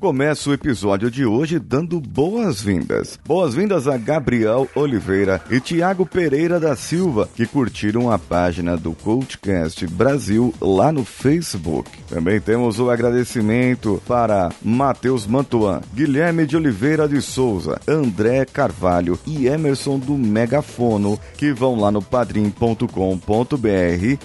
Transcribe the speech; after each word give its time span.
Começo 0.00 0.48
o 0.48 0.54
episódio 0.54 1.10
de 1.10 1.26
hoje 1.26 1.58
dando 1.58 2.00
boas-vindas. 2.00 3.20
Boas-vindas 3.22 3.86
a 3.86 3.98
Gabriel 3.98 4.66
Oliveira 4.74 5.42
e 5.50 5.60
Tiago 5.60 6.06
Pereira 6.06 6.58
da 6.58 6.74
Silva, 6.74 7.28
que 7.36 7.44
curtiram 7.44 8.10
a 8.10 8.18
página 8.18 8.78
do 8.78 8.94
Coachcast 8.94 9.86
Brasil 9.88 10.54
lá 10.58 10.90
no 10.90 11.04
Facebook. 11.04 11.90
Também 12.08 12.40
temos 12.40 12.80
o 12.80 12.88
agradecimento 12.88 14.02
para 14.08 14.48
Matheus 14.62 15.26
Mantuan, 15.26 15.82
Guilherme 15.94 16.46
de 16.46 16.56
Oliveira 16.56 17.06
de 17.06 17.20
Souza, 17.20 17.78
André 17.86 18.46
Carvalho 18.46 19.18
e 19.26 19.48
Emerson 19.48 19.98
do 19.98 20.14
Megafono, 20.14 21.20
que 21.36 21.52
vão 21.52 21.78
lá 21.78 21.90
no 21.90 22.00
padrim.com.br 22.00 22.86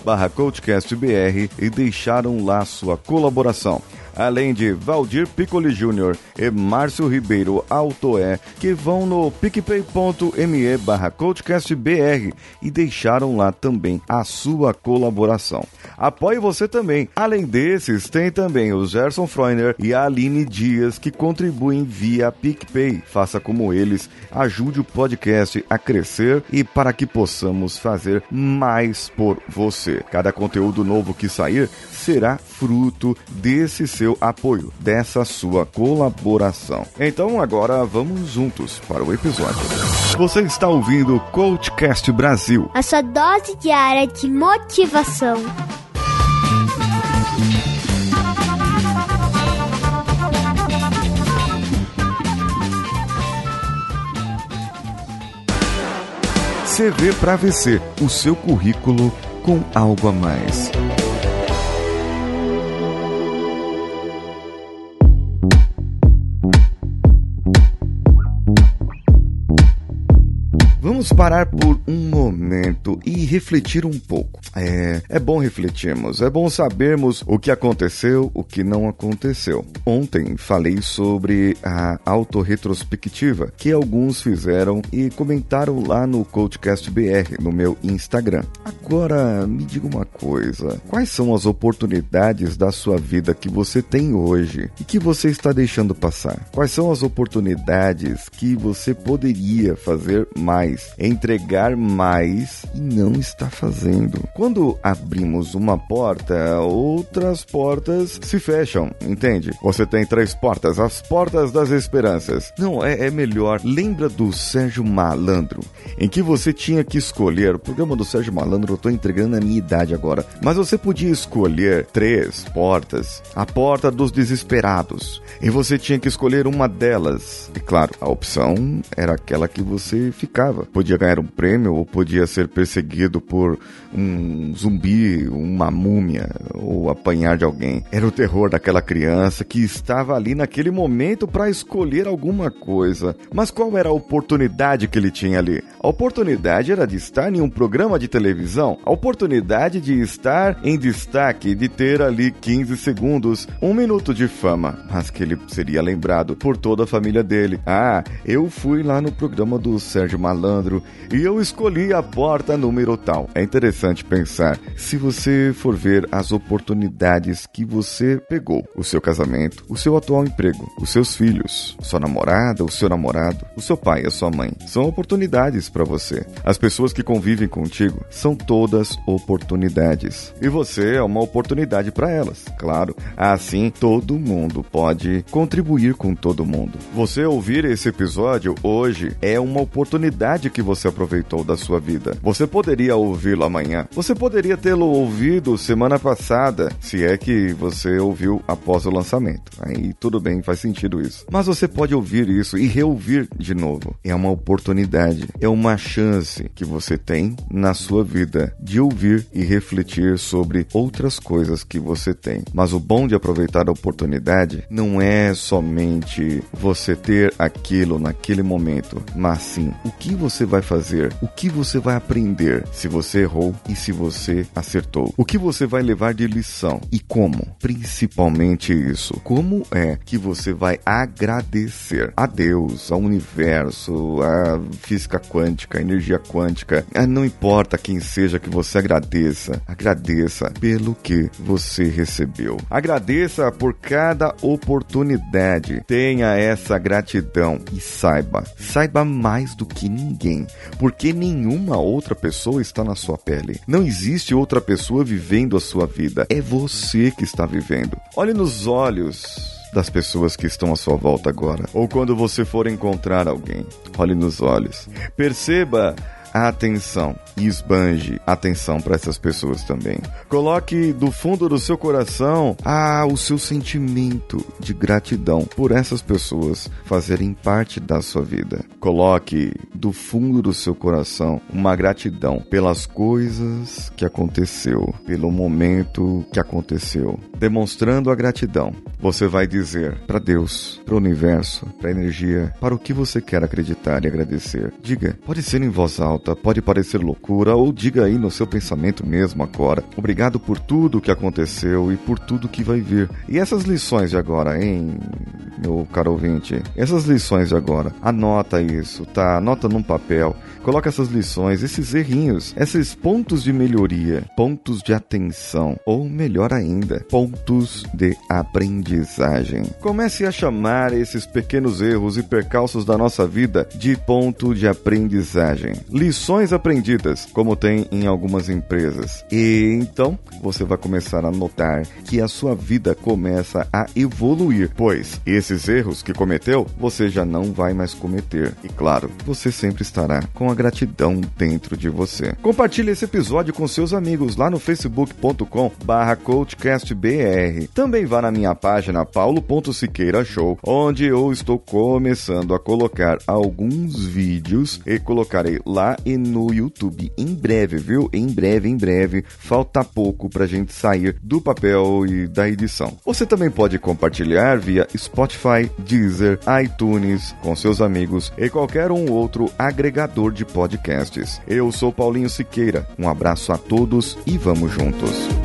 barra 0.06 0.30
CoachCastBR 0.30 1.50
e 1.60 1.70
deixaram 1.70 2.46
lá 2.46 2.64
sua 2.64 2.96
colaboração 2.96 3.82
além 4.16 4.54
de 4.54 4.72
Valdir 4.72 5.28
Piccoli 5.28 5.74
Jr. 5.74 6.16
e 6.38 6.50
Márcio 6.50 7.08
Ribeiro 7.08 7.64
Altoé, 7.70 8.40
que 8.60 8.74
vão 8.74 9.06
no 9.06 9.32
picpay.me 9.32 10.78
barra 10.78 11.10
coachcastbr 11.12 12.34
e 12.62 12.72
deixaram 12.72 13.36
lá 13.36 13.52
também 13.52 14.02
a 14.08 14.24
sua 14.24 14.74
colaboração. 14.74 15.66
Apoie 15.98 16.40
você 16.40 16.68
também. 16.68 17.10
Além 17.16 17.46
desses, 17.46 18.10
tem 18.10 18.32
também 18.32 18.74
o 18.74 18.86
Gerson 18.86 19.28
Freuner 19.28 19.76
e 19.80 19.94
a 19.94 20.06
Aline 20.06 20.46
Dias 20.46 21.00
que 21.00 21.12
contribuem 21.12 21.84
via 21.84 22.32
PicPay. 22.32 23.02
Faça 23.06 23.40
como 23.40 23.74
eles, 23.74 24.10
ajude 24.32 24.80
o 24.80 24.84
podcast 24.84 25.64
a 25.70 25.78
crescer 25.78 26.44
e 26.52 26.64
para 26.64 26.94
que 26.94 27.06
possamos 27.06 27.78
fazer 27.78 28.24
mais 28.30 29.10
por 29.10 29.42
você. 29.48 30.04
Cada 30.12 30.32
conteúdo 30.32 30.84
novo 30.84 31.14
que 31.14 31.30
sair 31.30 31.70
será 31.92 32.38
fruto 32.38 33.18
desse 33.30 33.88
seu 33.88 34.05
apoio, 34.20 34.72
dessa 34.80 35.24
sua 35.24 35.66
colaboração. 35.66 36.86
Então 37.00 37.42
agora 37.42 37.86
vamos 37.86 38.30
juntos 38.30 38.80
para 38.88 39.04
o 39.04 39.14
episódio. 39.14 39.62
Você 40.18 40.42
está 40.42 40.68
ouvindo 40.68 41.16
o 41.16 41.20
Coachcast 41.20 42.12
Brasil, 42.12 42.70
a 42.74 42.82
sua 42.82 43.02
dose 43.02 43.56
diária 43.58 44.06
de 44.08 44.30
motivação. 44.30 45.38
CV 56.76 57.14
para 57.22 57.38
VC, 57.38 57.82
o 58.02 58.10
seu 58.10 58.36
currículo 58.36 59.10
com 59.44 59.64
algo 59.74 60.10
a 60.10 60.12
mais. 60.12 60.72
Vamos 71.06 71.18
parar 71.18 71.46
por 71.46 71.80
um 71.88 72.10
momento 72.10 73.00
e 73.06 73.26
refletir 73.26 73.86
um 73.86 74.00
pouco. 74.00 74.42
É, 74.56 75.04
é 75.08 75.20
bom 75.20 75.38
refletirmos, 75.38 76.20
é 76.20 76.32
bom 76.32 76.50
sabermos 76.50 77.24
o 77.28 77.38
que 77.38 77.52
aconteceu, 77.52 78.32
o 78.34 78.44
que 78.44 78.64
não 78.64 78.90
aconteceu. 78.90 79.64
Ontem 79.86 80.36
falei 80.36 80.82
sobre 80.82 81.56
a 81.62 82.00
autorretrospectiva 82.04 83.54
que 83.56 83.72
alguns 83.72 84.20
fizeram 84.20 84.82
e 84.92 85.12
comentaram 85.12 85.84
lá 85.86 86.08
no 86.08 86.26
Coachcast 86.26 86.90
BR, 86.90 87.40
no 87.40 87.52
meu 87.52 87.78
Instagram. 87.84 88.44
Agora, 88.64 89.46
me 89.46 89.64
diga 89.64 89.86
uma 89.86 90.06
coisa: 90.06 90.82
quais 90.88 91.10
são 91.10 91.36
as 91.36 91.46
oportunidades 91.46 92.58
da 92.58 92.72
sua 92.72 92.98
vida 92.98 93.36
que 93.36 93.48
você 93.48 93.80
tem 93.80 94.16
hoje 94.16 94.72
e 94.80 94.84
que 94.84 94.98
você 94.98 95.30
está 95.30 95.52
deixando 95.52 95.94
passar? 95.94 96.50
Quais 96.52 96.72
são 96.72 96.92
as 96.92 97.04
oportunidades 97.04 98.28
que 98.28 98.56
você 98.56 98.92
poderia 98.92 99.76
fazer 99.76 100.28
mais? 100.36 100.95
Entregar 100.98 101.76
mais 101.76 102.66
e 102.74 102.80
não 102.80 103.14
está 103.14 103.50
fazendo. 103.50 104.24
Quando 104.34 104.78
abrimos 104.82 105.56
uma 105.56 105.78
porta, 105.78 106.60
outras 106.60 107.44
portas 107.44 108.20
se 108.22 108.40
fecham, 108.40 108.92
entende? 109.02 109.52
Você 109.62 109.86
tem 109.86 110.06
três 110.06 110.34
portas, 110.34 110.80
as 110.80 111.02
portas 111.02 111.52
das 111.52 111.70
esperanças. 111.70 112.54
Não, 112.58 112.84
é, 112.84 113.08
é 113.08 113.12
melhor. 113.12 113.62
Lembra 113.64 114.10
do 114.10 114.32
Sérgio 114.32 114.84
Malandro, 114.84 115.62
em 115.98 116.08
que 116.08 116.22
você 116.22 116.54
tinha 116.54 116.84
que 116.84 116.98
escolher. 116.98 117.56
O 117.56 117.60
programa 117.60 117.96
do 117.96 118.06
Sérgio 118.06 118.34
Malandro, 118.34 118.74
eu 118.74 118.78
tô 118.78 118.90
entregando 118.90 119.36
a 119.36 119.40
minha 119.40 119.58
idade 119.58 119.94
agora. 119.94 120.26
Mas 120.42 120.58
você 120.58 120.78
podia 120.78 121.10
escolher 121.10 121.86
três 121.88 122.44
portas. 122.54 123.24
A 123.36 123.46
porta 123.46 123.90
dos 123.92 124.12
desesperados. 124.12 125.22
E 125.42 125.50
você 125.50 125.78
tinha 125.78 126.00
que 126.00 126.08
escolher 126.08 126.48
uma 126.48 126.68
delas. 126.68 127.50
E 127.56 127.60
claro, 127.60 127.94
a 128.00 128.10
opção 128.10 128.82
era 128.96 129.14
aquela 129.14 129.48
que 129.48 129.62
você 129.62 130.12
ficava 130.12 130.66
podia 130.66 130.85
ganhar 130.94 131.20
um 131.20 131.26
prêmio 131.26 131.74
ou 131.74 131.86
podia 131.86 132.28
ser 132.28 132.48
perseguido 132.48 133.22
por 133.22 133.58
um 133.94 134.54
zumbi, 134.56 135.28
uma 135.28 135.72
múmia 135.72 136.30
ou 136.54 136.90
apanhar 136.90 137.38
de 137.38 137.46
alguém. 137.46 137.84
Era 137.92 138.06
o 138.06 138.12
terror 138.12 138.50
daquela 138.50 138.82
criança 138.82 139.44
que 139.44 139.64
estava 139.64 140.16
ali 140.16 140.36
naquele 140.36 140.72
momento 140.72 141.28
para 141.28 141.50
escolher 141.50 142.08
alguma 142.08 142.52
coisa. 142.52 143.16
Mas 143.34 143.52
qual 143.52 143.78
era 143.78 143.90
a 143.90 143.94
oportunidade 143.94 144.88
que 144.88 144.98
ele 144.98 145.12
tinha 145.12 145.40
ali? 145.40 145.64
A 145.82 145.88
oportunidade 145.88 146.72
era 146.72 146.86
de 146.86 146.96
estar 146.96 147.34
em 147.34 147.42
um 147.42 147.50
programa 147.50 147.98
de 148.00 148.08
televisão, 148.08 148.78
a 148.84 148.92
oportunidade 148.92 149.80
de 149.80 150.00
estar 150.02 150.60
em 150.64 150.78
destaque, 150.78 151.56
de 151.56 151.70
ter 151.70 152.02
ali 152.02 152.32
15 152.32 152.76
segundos, 152.78 153.48
um 153.62 153.74
minuto 153.74 154.14
de 154.14 154.28
fama, 154.28 154.80
mas 154.92 155.10
que 155.10 155.24
ele 155.24 155.38
seria 155.48 155.82
lembrado 155.82 156.36
por 156.36 156.58
toda 156.58 156.84
a 156.84 156.88
família 156.88 157.24
dele. 157.24 157.60
Ah, 157.66 158.04
eu 158.26 158.50
fui 158.50 158.82
lá 158.82 159.00
no 159.00 159.12
programa 159.12 159.60
do 159.60 159.80
Sérgio 159.80 160.18
Malandro 160.18 160.65
malandro 160.66 160.84
e 161.14 161.22
eu 161.22 161.40
escolhi 161.40 161.94
a 161.94 162.02
porta 162.02 162.58
número 162.58 162.98
tal. 162.98 163.30
É 163.36 163.44
interessante 163.44 164.04
pensar 164.04 164.60
se 164.76 164.98
você 164.98 165.54
for 165.54 165.76
ver 165.76 166.08
as 166.12 166.32
oportunidades 166.32 167.46
que 167.46 167.64
você 167.64 168.20
pegou: 168.28 168.68
o 168.76 168.84
seu 168.84 169.00
casamento, 169.00 169.64
o 169.70 169.78
seu 169.78 169.96
atual 169.96 170.26
emprego, 170.26 170.70
os 170.80 170.90
seus 170.90 171.16
filhos, 171.16 171.78
sua 171.82 172.00
namorada, 172.00 172.64
o 172.64 172.72
seu 172.72 172.90
namorado, 172.90 173.46
o 173.56 173.62
seu 173.62 173.78
pai, 173.78 174.04
a 174.06 174.12
sua 174.12 174.32
mãe. 174.32 174.52
São 174.66 174.84
oportunidades 174.84 175.70
para 175.70 175.84
você. 175.84 176.26
As 176.44 176.58
pessoas 176.58 176.92
que 176.92 177.04
convivem 177.04 177.48
contigo 177.48 178.04
são 178.10 178.36
todas 178.36 178.98
oportunidades. 179.06 180.34
E 180.42 180.50
você 180.50 180.96
é 180.96 181.02
uma 181.02 181.22
oportunidade 181.22 181.92
para 181.92 182.12
elas. 182.12 182.46
Claro, 182.58 182.96
assim 183.16 183.70
todo 183.70 184.20
mundo 184.20 184.64
pode 184.64 185.24
contribuir 185.30 185.94
com 185.96 186.16
todo 186.16 186.46
mundo. 186.46 186.78
Você 186.94 187.24
ouvir 187.26 187.66
esse 187.66 187.90
episódio 187.90 188.56
hoje 188.64 189.16
é 189.22 189.40
uma 189.40 189.62
oportunidade 189.62 190.50
que 190.56 190.62
você 190.62 190.88
aproveitou 190.88 191.44
da 191.44 191.58
sua 191.58 191.82
vida. 191.82 192.18
Você 192.24 192.48
poderia 192.48 192.96
ouvi-lo 192.96 193.44
amanhã. 193.44 193.86
Você 193.92 194.16
poderia 194.16 194.56
tê-lo 194.56 194.86
ouvido 194.86 195.58
semana 195.58 196.00
passada, 196.00 196.72
se 196.80 197.04
é 197.04 197.18
que 197.18 197.52
você 197.52 198.00
ouviu 198.00 198.42
após 198.48 198.86
o 198.86 198.90
lançamento. 198.90 199.52
Aí 199.60 199.94
tudo 200.00 200.18
bem, 200.18 200.42
faz 200.42 200.60
sentido 200.60 201.02
isso. 201.02 201.26
Mas 201.30 201.48
você 201.48 201.68
pode 201.68 201.94
ouvir 201.94 202.30
isso 202.30 202.58
e 202.58 202.68
reouvir 202.68 203.28
de 203.38 203.54
novo. 203.54 203.94
É 204.02 204.16
uma 204.16 204.32
oportunidade, 204.32 205.28
é 205.42 205.50
uma 205.50 205.76
chance 205.76 206.50
que 206.56 206.64
você 206.64 206.98
tem 206.98 207.36
na 207.52 207.74
sua 207.74 208.02
vida 208.02 208.56
de 208.58 208.80
ouvir 208.80 209.28
e 209.34 209.44
refletir 209.44 210.18
sobre 210.18 210.66
outras 210.72 211.20
coisas 211.20 211.66
que 211.66 211.80
você 211.80 212.14
tem. 212.14 212.44
Mas 212.54 212.72
o 212.72 212.80
bom 212.80 213.10
de 213.10 213.16
aproveitar 213.16 213.68
a 213.68 213.74
oportunidade 213.74 214.64
não 214.70 215.02
é 215.02 215.34
somente 215.34 216.42
você 216.54 216.96
ter 216.96 217.34
aquilo 217.38 218.00
naquele 218.00 218.42
momento, 218.42 219.04
mas 219.14 219.42
sim 219.42 219.74
o 219.84 219.92
que 219.92 220.16
você 220.16 220.45
você 220.46 220.52
vai 220.52 220.62
fazer? 220.62 221.14
O 221.22 221.28
que 221.28 221.50
você 221.50 221.80
vai 221.80 221.96
aprender 221.96 222.64
se 222.72 222.88
você 222.88 223.22
errou 223.22 223.54
e 223.68 223.76
se 223.76 223.92
você 223.92 224.46
acertou? 224.56 225.14
O 225.18 225.26
que 225.26 225.38
você 225.38 225.66
vai 225.66 225.82
levar 225.82 226.14
de 226.14 226.28
lição 226.28 226.80
e 226.92 227.00
como? 227.00 227.56
Principalmente 227.60 228.72
isso. 228.72 229.20
Como 229.24 229.66
é 229.72 229.98
que 230.04 230.18
você 230.18 230.54
vai 230.54 230.80
agradecer 230.86 232.14
a 232.16 232.28
Deus, 232.28 232.92
ao 232.92 233.00
universo, 233.00 234.22
à 234.22 234.62
física 234.82 235.20
quântica, 235.20 235.80
à 235.80 235.82
energia 235.82 236.20
quântica? 236.20 236.86
Ah, 236.94 237.08
não 237.08 237.26
importa 237.26 237.78
quem 237.78 238.00
seja 238.00 238.40
que 238.40 238.50
você 238.50 238.78
agradeça, 238.78 239.62
agradeça 239.68 240.52
pelo 240.60 240.94
que 240.96 241.30
você 241.40 241.86
recebeu. 241.86 242.58
Agradeça 242.70 243.52
por 243.52 243.74
cada 243.74 244.36
oportunidade. 244.42 245.82
Tenha 245.88 246.36
essa 246.36 246.78
gratidão 246.78 247.60
e 247.74 247.80
saiba, 247.80 248.44
saiba 248.58 249.04
mais 249.04 249.56
do 249.56 249.66
que 249.66 249.90
ninguém 249.90 250.35
ninguém, 250.36 250.48
porque 250.78 251.14
nenhuma 251.14 251.78
outra 251.78 252.14
pessoa 252.14 252.62
está 252.62 252.84
na 252.84 252.96
sua 252.96 253.18
pele. 253.18 253.60
Não 253.68 253.84
existe 253.84 254.36
outra 254.36 254.60
pessoa 254.60 255.04
vivendo 255.04 255.56
a 255.56 255.60
sua 255.60 255.88
vida. 255.88 256.28
É 256.30 256.42
você 256.42 257.12
que 257.12 257.24
está 257.24 257.46
vivendo. 257.46 257.98
Olhe 258.16 258.34
nos 258.34 258.68
olhos 258.68 259.56
das 259.74 259.90
pessoas 259.90 260.36
que 260.36 260.48
estão 260.48 260.72
à 260.72 260.76
sua 260.76 260.96
volta 260.96 261.30
agora, 261.30 261.66
ou 261.74 261.88
quando 261.88 262.16
você 262.16 262.46
for 262.46 262.66
encontrar 262.66 263.28
alguém. 263.28 263.66
Olhe 263.98 264.16
nos 264.16 264.42
olhos. 264.42 264.88
Perceba 265.18 265.96
atenção 266.44 267.16
e 267.38 267.46
esbanje 267.46 268.20
atenção 268.26 268.80
para 268.80 268.96
essas 268.96 269.18
pessoas 269.18 269.64
também. 269.64 270.00
Coloque 270.28 270.94
do 270.94 271.12
fundo 271.12 271.48
do 271.48 271.60
seu 271.60 271.78
coração 271.78 272.56
ah, 272.64 273.06
o 273.10 273.18
seu 273.18 273.38
sentimento 273.38 274.44
de 274.60 274.74
gratidão 274.74 275.42
por 275.42 275.72
essas 275.72 276.02
pessoas 276.02 276.70
fazerem 276.86 277.34
parte 277.34 277.80
da 277.80 278.02
sua 278.02 278.22
vida. 278.22 278.64
Coloque 278.80 279.54
do 279.74 279.92
fundo 279.92 280.42
do 280.42 280.54
seu 280.54 280.76
coração 280.76 281.42
uma 281.52 281.76
gratidão 281.76 282.40
pelas 282.50 282.86
coisas 282.86 283.92
que 283.96 284.06
aconteceu, 284.06 284.94
pelo 285.06 285.32
momento 285.32 286.26
que 286.32 286.40
aconteceu. 286.40 287.20
Demonstrando 287.38 288.10
a 288.10 288.16
gratidão, 288.16 288.74
você 289.00 289.28
vai 289.28 289.46
dizer 289.46 290.00
para 290.08 290.20
Deus, 290.20 290.82
para 290.86 290.96
o 290.96 290.98
universo, 290.98 291.66
para 291.80 291.90
a 291.90 291.92
energia, 291.92 292.54
para 292.60 292.74
o 292.74 292.80
que 292.80 292.94
você 292.94 293.22
quer 293.22 293.44
acreditar 293.44 294.04
e 294.04 294.08
agradecer. 294.08 294.74
Diga, 294.82 295.18
pode 295.26 295.42
ser 295.42 295.62
em 295.62 295.70
voz 295.70 296.00
alta, 296.00 296.25
pode 296.34 296.62
parecer 296.62 297.04
loucura, 297.04 297.54
ou 297.56 297.74
diga 297.74 298.06
aí 298.06 298.18
no 298.18 298.32
seu 298.32 298.48
pensamento 298.48 299.06
mesmo 299.06 299.44
agora. 299.44 299.84
Obrigado 299.98 300.40
por 300.40 300.58
tudo 300.58 301.02
que 301.02 301.12
aconteceu 301.12 301.92
e 301.92 301.98
por 301.98 302.18
tudo 302.18 302.48
que 302.48 302.64
vai 302.64 302.80
vir. 302.80 303.10
E 303.28 303.38
essas 303.38 303.64
lições 303.64 304.12
de 304.12 304.18
agora, 304.18 304.64
hein, 304.64 304.98
meu 305.58 305.88
caro 305.92 306.12
ouvinte? 306.12 306.62
Essas 306.76 307.06
lições 307.06 307.50
de 307.50 307.56
agora, 307.56 307.94
anota 308.02 308.62
isso, 308.62 309.06
tá? 309.06 309.38
Anota 309.38 309.68
num 309.68 309.84
papel. 309.84 310.36
Coloca 310.64 310.90
essas 310.90 311.10
lições, 311.10 311.62
esses 311.62 311.94
errinhos, 311.94 312.56
esses 312.58 312.96
pontos 312.96 313.44
de 313.44 313.54
melhoria, 313.54 314.24
pontos 314.36 314.82
de 314.82 314.94
atenção, 314.94 315.80
ou 315.86 316.10
melhor 316.10 316.52
ainda, 316.52 317.06
pontos 317.10 317.86
de 317.94 318.18
aprendizagem. 318.30 319.64
Comece 319.80 320.26
a 320.26 320.32
chamar 320.32 320.92
esses 320.94 321.26
pequenos 321.26 321.82
erros 321.82 322.18
e 322.18 322.24
percalços 322.24 322.84
da 322.84 322.98
nossa 322.98 323.28
vida 323.28 323.68
de 323.76 323.96
ponto 323.96 324.56
de 324.56 324.68
aprendizagem. 324.68 325.74
Lições 325.90 326.52
aprendidas, 326.52 327.28
como 327.32 327.56
tem 327.56 327.86
em 327.92 328.08
algumas 328.08 328.50
empresas. 328.50 329.24
E 329.32 329.78
então 329.80 330.18
você 330.42 330.64
vai 330.64 330.78
começar 330.78 331.26
a 331.26 331.32
notar 331.32 331.86
que 332.06 332.20
a 332.20 332.28
sua 332.28 332.56
vida 332.56 332.96
começa 332.96 333.68
a 333.72 333.86
evoluir, 333.96 334.72
pois 334.76 335.22
esses 335.46 335.70
erros 335.70 336.02
que 336.02 336.12
cometeu 336.12 336.66
você 336.78 337.08
já 337.08 337.24
não 337.24 337.54
vai 337.54 337.74
mais 337.74 337.94
cometer. 337.94 338.54
E 338.64 338.70
claro, 338.70 339.12
você 339.24 339.52
sempre 339.52 339.84
estará 339.84 340.24
com 340.34 340.50
a 340.50 340.56
gratidão 340.56 341.22
dentro 341.38 341.78
de 341.78 341.88
você. 341.88 342.34
Compartilhe 342.42 342.92
esse 342.92 343.06
episódio 343.06 343.54
com 343.54 343.68
seus 343.68 343.94
amigos 343.94 344.36
lá 344.36 344.50
no 344.50 344.60
facebook.com 344.60 345.72
barra 345.84 346.16
coachcastbr. 346.16 347.68
Também 347.74 348.06
vá 348.06 348.22
na 348.22 348.32
minha 348.32 348.56
página 348.56 349.06
paulo.siqueira 349.06 350.26
show, 350.26 350.58
onde 350.66 351.06
eu 351.06 351.32
estou 351.32 351.60
começando 351.60 352.56
a 352.56 352.60
colocar 352.60 353.20
alguns 353.28 354.04
vídeos 354.04 354.82
e 354.86 354.98
colocarei 354.98 355.60
lá 355.66 355.96
e 356.06 356.18
no 356.18 356.52
YouTube 356.52 357.12
em 357.18 357.34
breve, 357.36 357.78
viu? 357.78 358.10
Em 358.12 358.28
breve, 358.28 358.68
em 358.68 358.78
breve. 358.78 359.24
Falta 359.28 359.84
pouco 359.84 360.28
pra 360.28 360.48
gente 360.48 360.74
sair 360.74 361.18
do 361.22 361.40
papel 361.40 362.06
e 362.08 362.28
da 362.28 362.50
edição. 362.50 362.98
Você 363.06 363.26
também 363.26 363.52
pode 363.52 363.78
compartilhar 363.78 364.58
via 364.58 364.88
Spotify, 365.36 365.70
Deezer, 365.78 366.40
iTunes 366.64 367.36
com 367.42 367.56
seus 367.56 367.82
amigos 367.82 368.32
e 368.38 368.50
qualquer 368.50 368.92
um 368.92 369.12
outro 369.12 369.52
agregador 369.60 370.32
de 370.32 370.46
podcasts. 370.46 371.42
Eu 371.48 371.72
sou 371.72 371.92
Paulinho 371.92 372.30
Siqueira. 372.30 372.88
Um 372.98 373.10
abraço 373.10 373.52
a 373.52 373.58
todos 373.58 374.18
e 374.26 374.38
vamos 374.38 374.72
juntos. 374.72 375.45